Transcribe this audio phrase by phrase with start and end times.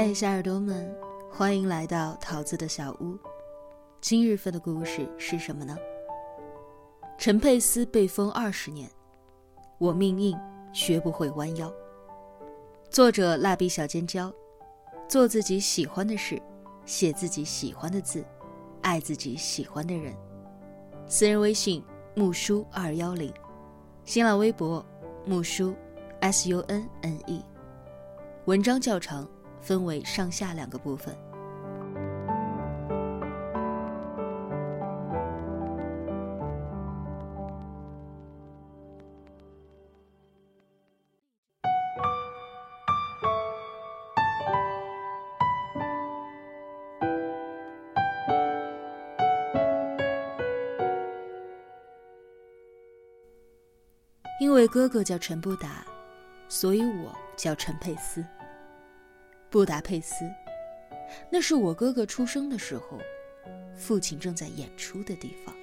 [0.00, 0.96] 嘿，小耳朵们，
[1.28, 3.18] 欢迎来到桃子的小屋。
[4.00, 5.76] 今日份的故事是什么呢？
[7.18, 8.88] 陈佩斯被封二十年，
[9.76, 10.38] 我命硬，
[10.72, 11.68] 学不会弯腰。
[12.88, 14.32] 作者：蜡笔小尖椒。
[15.08, 16.40] 做自己喜欢的事，
[16.86, 18.24] 写自己喜欢的字，
[18.82, 20.14] 爱自己喜欢的人。
[21.08, 21.82] 私人微信：
[22.14, 23.34] 木叔二幺零，
[24.04, 24.86] 新浪微博：
[25.26, 25.74] 木叔
[26.20, 27.44] S U N N E。
[28.44, 29.28] 文章较长。
[29.60, 31.14] 分为上下两个部分。
[54.40, 55.84] 因为哥哥叫陈不达，
[56.48, 58.24] 所以我叫陈佩斯。
[59.50, 60.30] 布达佩斯，
[61.30, 62.98] 那是我哥哥出生的时候，
[63.74, 65.54] 父亲正在演出的地方。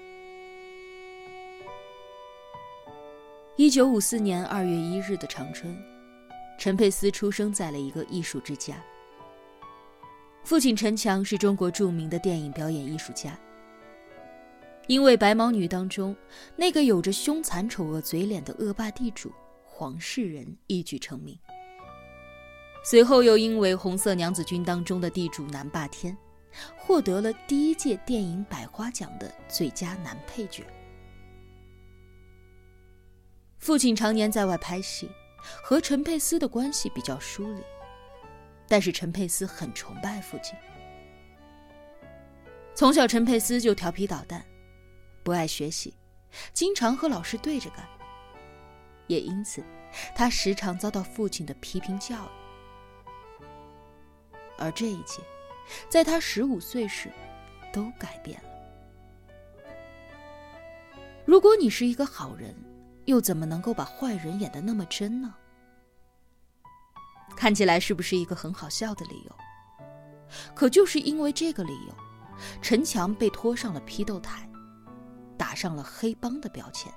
[3.56, 5.78] 一九五四年二月一日的长春，
[6.58, 8.76] 陈佩斯出生在了一个艺术之家。
[10.44, 13.40] 父亲陈强是中国著名的电影表演艺术家，
[14.88, 16.16] 因为《白毛女》当中
[16.56, 19.32] 那个有着凶残丑恶嘴脸的恶霸地主
[19.64, 21.38] 黄世仁一举成名。
[22.86, 26.16] 随后又因为《红色娘子军》当中的地主南霸天，
[26.78, 30.64] 获得了第一届电影百花奖的最佳男配角。
[33.58, 35.10] 父亲常年在外拍戏，
[35.64, 37.62] 和陈佩斯的关系比较疏离，
[38.68, 40.56] 但是陈佩斯很崇拜父亲。
[42.76, 44.46] 从小，陈佩斯就调皮捣蛋，
[45.24, 45.92] 不爱学习，
[46.54, 47.84] 经常和老师对着干，
[49.08, 49.64] 也因此，
[50.14, 52.45] 他时常遭到父亲的批评教育。
[54.58, 55.22] 而这一切，
[55.90, 57.12] 在他十五岁时，
[57.74, 58.50] 都改变了。
[61.26, 62.56] 如果你是一个好人，
[63.06, 65.34] 又怎么能够把坏人演得那么真呢？
[67.36, 69.36] 看起来是不是一个很好笑的理由？
[70.54, 71.94] 可就是因为这个理由，
[72.62, 74.50] 陈强被拖上了批斗台，
[75.38, 76.92] 打上了黑帮的标签，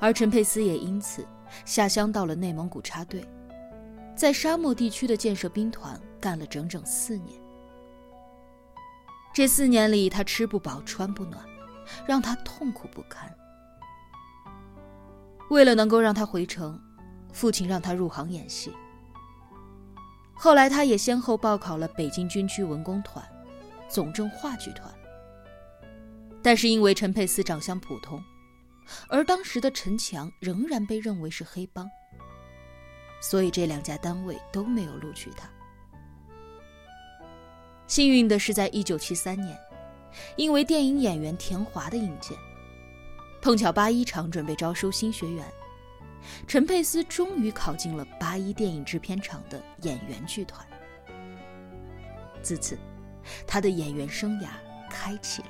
[0.00, 1.26] 而陈佩斯也因此
[1.64, 3.26] 下乡到了内蒙古插队。
[4.14, 7.40] 在沙漠地区的建设兵团干了整整四年。
[9.32, 11.46] 这四年里，他吃不饱穿不暖，
[12.04, 13.32] 让他痛苦不堪。
[15.50, 16.82] 为了能够让他回城，
[17.32, 18.72] 父亲让他入行演戏。
[20.34, 23.24] 后来，他也先后报考了北京军区文工团、
[23.88, 24.92] 总政话剧团。
[26.42, 28.20] 但是因为陈佩斯长相普通，
[29.08, 31.88] 而当时的陈强仍然被认为是黑帮。
[33.20, 35.48] 所以这两家单位都没有录取他。
[37.86, 39.56] 幸运的是，在一九七三年，
[40.36, 42.36] 因为电影演员田华的引荐，
[43.40, 45.44] 碰巧八一厂准备招收新学员，
[46.46, 50.66] 陈佩斯终于考进了八一电影制片厂的演员剧团。
[52.42, 52.76] 自此，
[53.46, 54.48] 他的演员生涯
[54.90, 55.48] 开启了。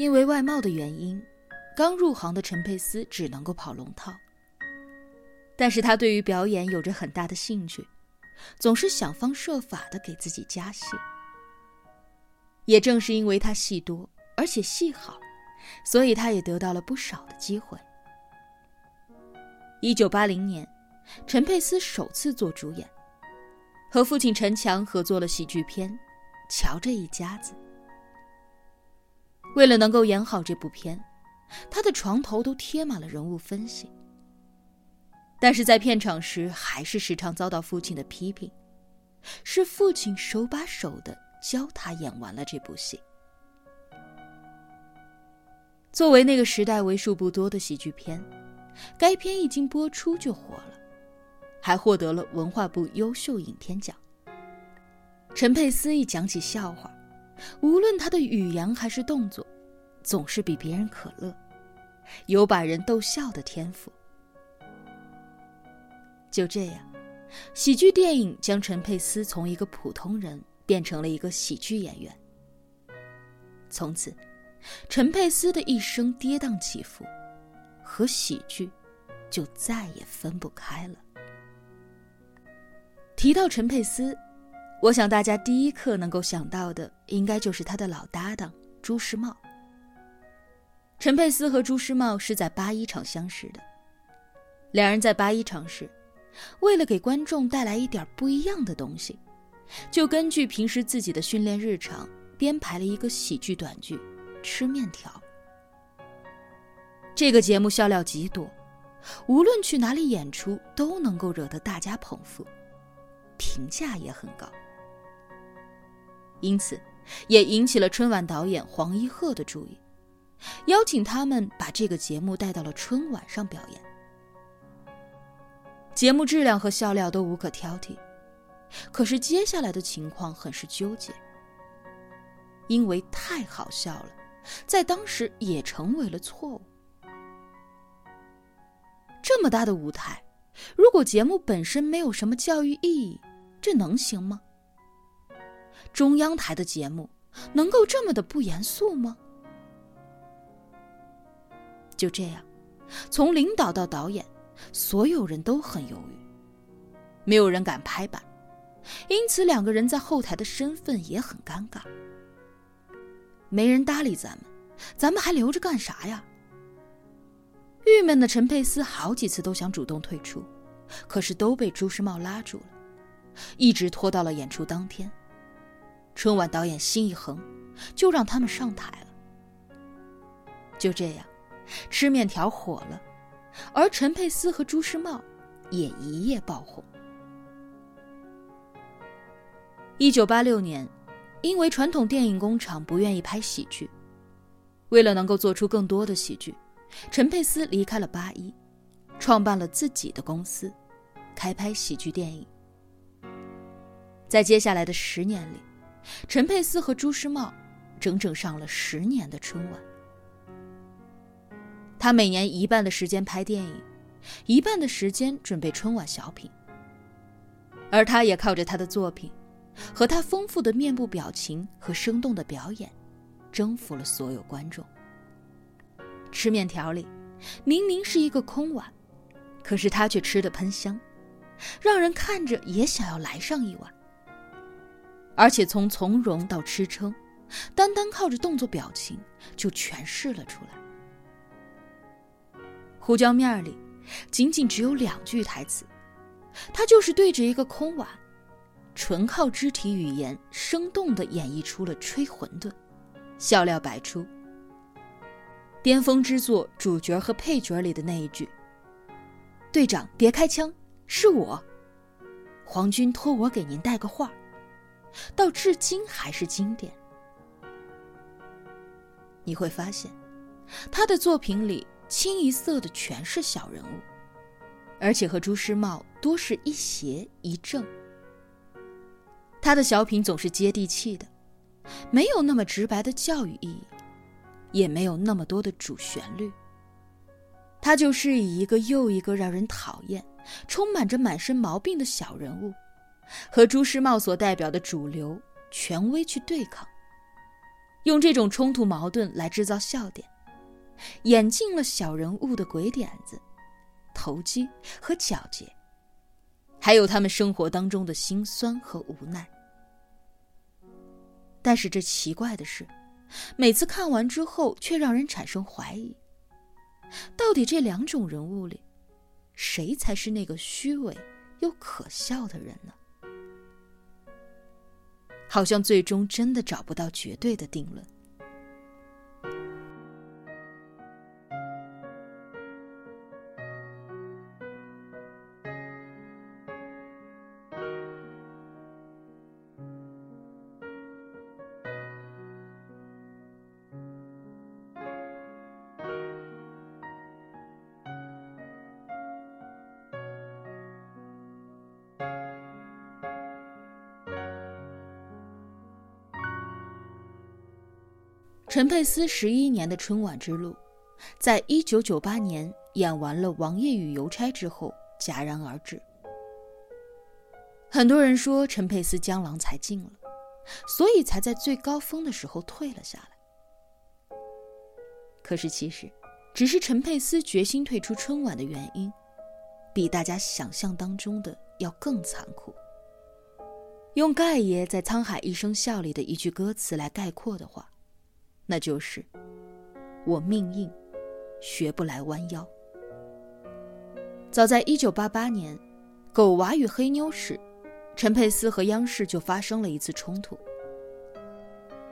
[0.00, 1.22] 因为外貌的原因，
[1.76, 4.16] 刚入行的陈佩斯只能够跑龙套。
[5.58, 7.86] 但是他对于表演有着很大的兴趣，
[8.58, 10.86] 总是想方设法的给自己加戏。
[12.64, 15.20] 也正是因为他戏多，而且戏好，
[15.84, 17.76] 所以他也得到了不少的机会。
[19.82, 20.66] 一九八零年，
[21.26, 22.88] 陈佩斯首次做主演，
[23.92, 25.90] 和父亲陈强合作了喜剧片
[26.48, 27.52] 《瞧这一家子》。
[29.56, 31.02] 为了能够演好这部片，
[31.70, 33.90] 他的床头都贴满了人物分析。
[35.40, 38.50] 但是在片场时，还是时常遭到父亲的批评，
[39.42, 43.00] 是父亲手把手的教他演完了这部戏。
[45.92, 48.22] 作为那个时代为数不多的喜剧片，
[48.96, 50.74] 该片一经播出就火了，
[51.60, 53.96] 还获得了文化部优秀影片奖。
[55.34, 56.90] 陈佩斯一讲起笑话。
[57.60, 59.46] 无论他的语言还是动作，
[60.02, 61.34] 总是比别人可乐，
[62.26, 63.92] 有把人逗笑的天赋。
[66.30, 66.92] 就这样，
[67.54, 72.14] 喜剧电影将陈佩斯从一个普通人变成了一个喜剧演员。
[73.68, 74.14] 从此，
[74.88, 77.04] 陈佩斯的一生跌宕起伏，
[77.82, 78.70] 和喜剧
[79.28, 80.96] 就再也分不开了。
[83.16, 84.16] 提到陈佩斯，
[84.82, 88.50] 我想大家第一刻能够想到的，应该就是他的老搭档
[88.80, 89.36] 朱时茂。
[90.98, 93.60] 陈佩斯和朱时茂是在八一厂相识的，
[94.72, 95.88] 两人在八一厂时，
[96.60, 99.18] 为了给观众带来一点不一样的东西，
[99.90, 103.96] 就根据平时自己的训练日常编排了一个喜剧短剧
[104.42, 105.10] 《吃面条》。
[107.14, 108.50] 这个节目笑料极多，
[109.26, 112.46] 无论去哪里演出都能够惹得大家捧腹，
[113.36, 114.50] 评价也很高，
[116.40, 116.80] 因此
[117.28, 119.78] 也引起了春晚导演黄一鹤的注意。
[120.66, 123.80] 邀请他们把这个节目带到了春晚上表演。
[125.94, 127.96] 节目质量和笑料都无可挑剔，
[128.90, 131.12] 可是接下来的情况很是纠结，
[132.68, 134.10] 因为太好笑了，
[134.66, 136.62] 在当时也成为了错误。
[139.22, 140.24] 这么大的舞台，
[140.74, 143.20] 如果节目本身没有什么教育意义，
[143.60, 144.40] 这能行吗？
[145.92, 147.08] 中央台的节目
[147.52, 149.16] 能够这么的不严肃吗？
[151.96, 152.42] 就这样，
[153.10, 154.24] 从领导到导演，
[154.72, 156.18] 所有人都很犹豫，
[157.24, 158.22] 没有人敢拍板，
[159.08, 161.80] 因此两个人在后台的身份也很尴尬。
[163.48, 164.40] 没人搭理咱们，
[164.96, 166.24] 咱们还留着干啥呀？
[167.86, 170.44] 郁闷的陈佩斯好几次都想主动退出，
[171.06, 172.66] 可是都被朱时茂拉住了，
[173.56, 175.10] 一直拖到了演出当天。
[176.20, 177.40] 春晚导演心一横，
[177.94, 179.06] 就让他们上台了。
[180.78, 181.24] 就这样。
[181.88, 183.00] 吃面条火了，
[183.72, 185.18] 而陈佩斯和朱时茂
[185.70, 186.84] 也一夜爆红。
[189.96, 190.86] 一九八六年，
[191.40, 193.88] 因为传统电影工厂不愿意拍喜剧，
[194.90, 196.54] 为了能够做出更多的喜剧，
[197.10, 198.54] 陈佩斯离开了八一，
[199.18, 200.70] 创办了自己的公司，
[201.34, 202.46] 开拍喜剧电影。
[204.28, 205.56] 在接下来的十年里，
[206.28, 207.52] 陈佩斯和朱时茂
[207.98, 209.80] 整整上了十年的春晚。
[211.98, 213.82] 他每年一半的时间拍电影，
[214.46, 216.50] 一半的时间准备春晚小品。
[217.90, 219.30] 而他也靠着他的作品，
[219.92, 222.90] 和他丰富的面部表情和生动的表演，
[223.52, 224.84] 征服了所有观众。
[226.32, 227.06] 吃面条里，
[227.64, 228.90] 明明是一个空碗，
[229.62, 230.98] 可是他却吃得喷香，
[231.82, 233.92] 让人看着也想要来上一碗。
[235.40, 237.14] 而且从从容到吃撑，
[237.74, 239.18] 单单靠着动作表情
[239.56, 242.60] 就诠释了出来。
[242.98, 243.74] 胡椒面里，
[244.30, 245.86] 仅仅只有两句台词，
[246.74, 248.06] 他就是对着一个空碗，
[248.94, 252.70] 纯靠肢体语言生动的演绎出了吹馄饨，
[253.38, 254.26] 笑料百出。
[255.82, 258.46] 巅峰之作主角和配角里的那一句
[259.72, 260.70] ：“队长别开枪，
[261.06, 261.64] 是我，
[262.62, 264.30] 皇军托我给您带个话”，
[265.34, 266.92] 到至今还是经典。
[269.44, 270.10] 你会发现，
[270.90, 271.86] 他的作品里。
[272.10, 274.00] 清一色的全是小人物，
[274.98, 277.86] 而且和朱时茂多是一邪一正。
[279.62, 281.24] 他的小品总是接地气的，
[282.10, 283.84] 没有那么直白的教育意义，
[284.72, 286.50] 也没有那么多的主旋律。
[287.80, 290.20] 他就是以一个又一个让人讨厌、
[290.66, 292.74] 充满着满身毛病的小人物，
[293.50, 296.86] 和朱时茂所代表的主流权威去对抗，
[298.04, 300.26] 用这种冲突矛盾来制造笑点。
[301.22, 303.40] 演尽了小人物的鬼点子、
[304.14, 304.68] 投机
[305.00, 305.66] 和皎洁，
[306.78, 309.48] 还有他们生活当中的辛酸和无奈。
[311.62, 312.86] 但是这奇怪的是，
[313.56, 316.14] 每次看完之后，却让人产生怀疑：
[317.34, 318.78] 到底这两种人物里，
[319.54, 321.16] 谁才是那个虚伪
[321.60, 322.92] 又可笑的人呢？
[325.52, 328.06] 好像最终真的找不到绝对的定论。
[358.70, 360.76] 陈佩斯十一年的春晚之路，
[361.40, 366.00] 在一九九八年演完了《王爷与邮差》之后戛然而止。
[367.90, 370.10] 很多人说陈佩斯江郎才尽了，
[370.86, 374.36] 所以才在最高峰的时候退了下来。
[375.42, 376.08] 可是其实，
[376.54, 379.12] 只是陈佩斯决心退出春晚的原因，
[379.92, 382.72] 比大家想象当中的要更残酷。
[384.14, 387.90] 用盖爷在《沧海一声笑》里的一句歌词来概括的话，
[388.70, 389.20] 那就是
[390.24, 390.88] ：“我命硬，
[391.60, 392.64] 学不来弯腰。”
[394.48, 395.76] 早在1988年，
[396.32, 397.58] 《狗娃与黑妞》时，
[398.14, 400.56] 陈佩斯和央视就发生了一次冲突。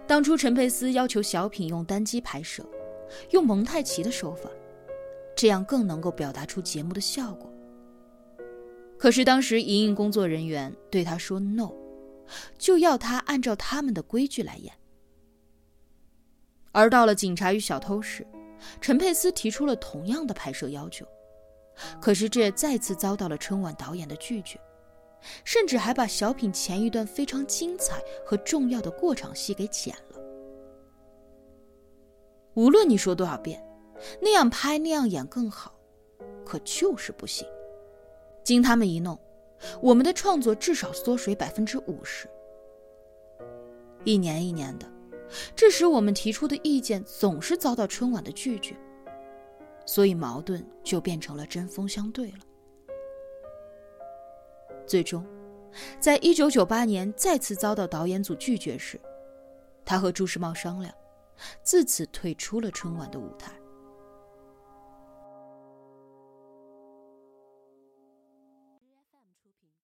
[0.05, 2.67] 当初陈佩斯要求小品用单机拍摄，
[3.31, 4.51] 用蒙太奇的手法，
[5.37, 7.49] 这样更能够表达出节目的效果。
[8.99, 11.71] 可是当时莹莹工作人员对他说 “no”，
[12.59, 14.73] 就要他按照他们的规矩来演。
[16.73, 18.27] 而到了《警察与小偷》时，
[18.81, 21.07] 陈佩斯提出了同样的拍摄要求。
[22.01, 24.59] 可是，这也再次遭到了春晚导演的拒绝，
[25.45, 30.21] 甚至还把小品前一段非常精彩和重要的过场戏给剪了。
[32.55, 33.65] 无论你说多少遍，
[34.21, 35.73] 那样拍那样演更好，
[36.45, 37.47] 可就是不行。
[38.43, 39.17] 经他们一弄，
[39.81, 42.29] 我们的创作至少缩水百分之五十。
[44.05, 44.87] 一年一年的，
[45.55, 48.77] 这时我们提出的意见总是遭到春晚的拒绝。
[49.87, 52.39] 所以矛盾就变成了针锋相对了。
[54.87, 55.25] 最终，
[55.99, 59.01] 在一九九八年再次遭到导演组拒绝时，
[59.87, 60.95] 他和朱时茂商量，
[61.63, 63.51] 自此退出了春晚的舞台。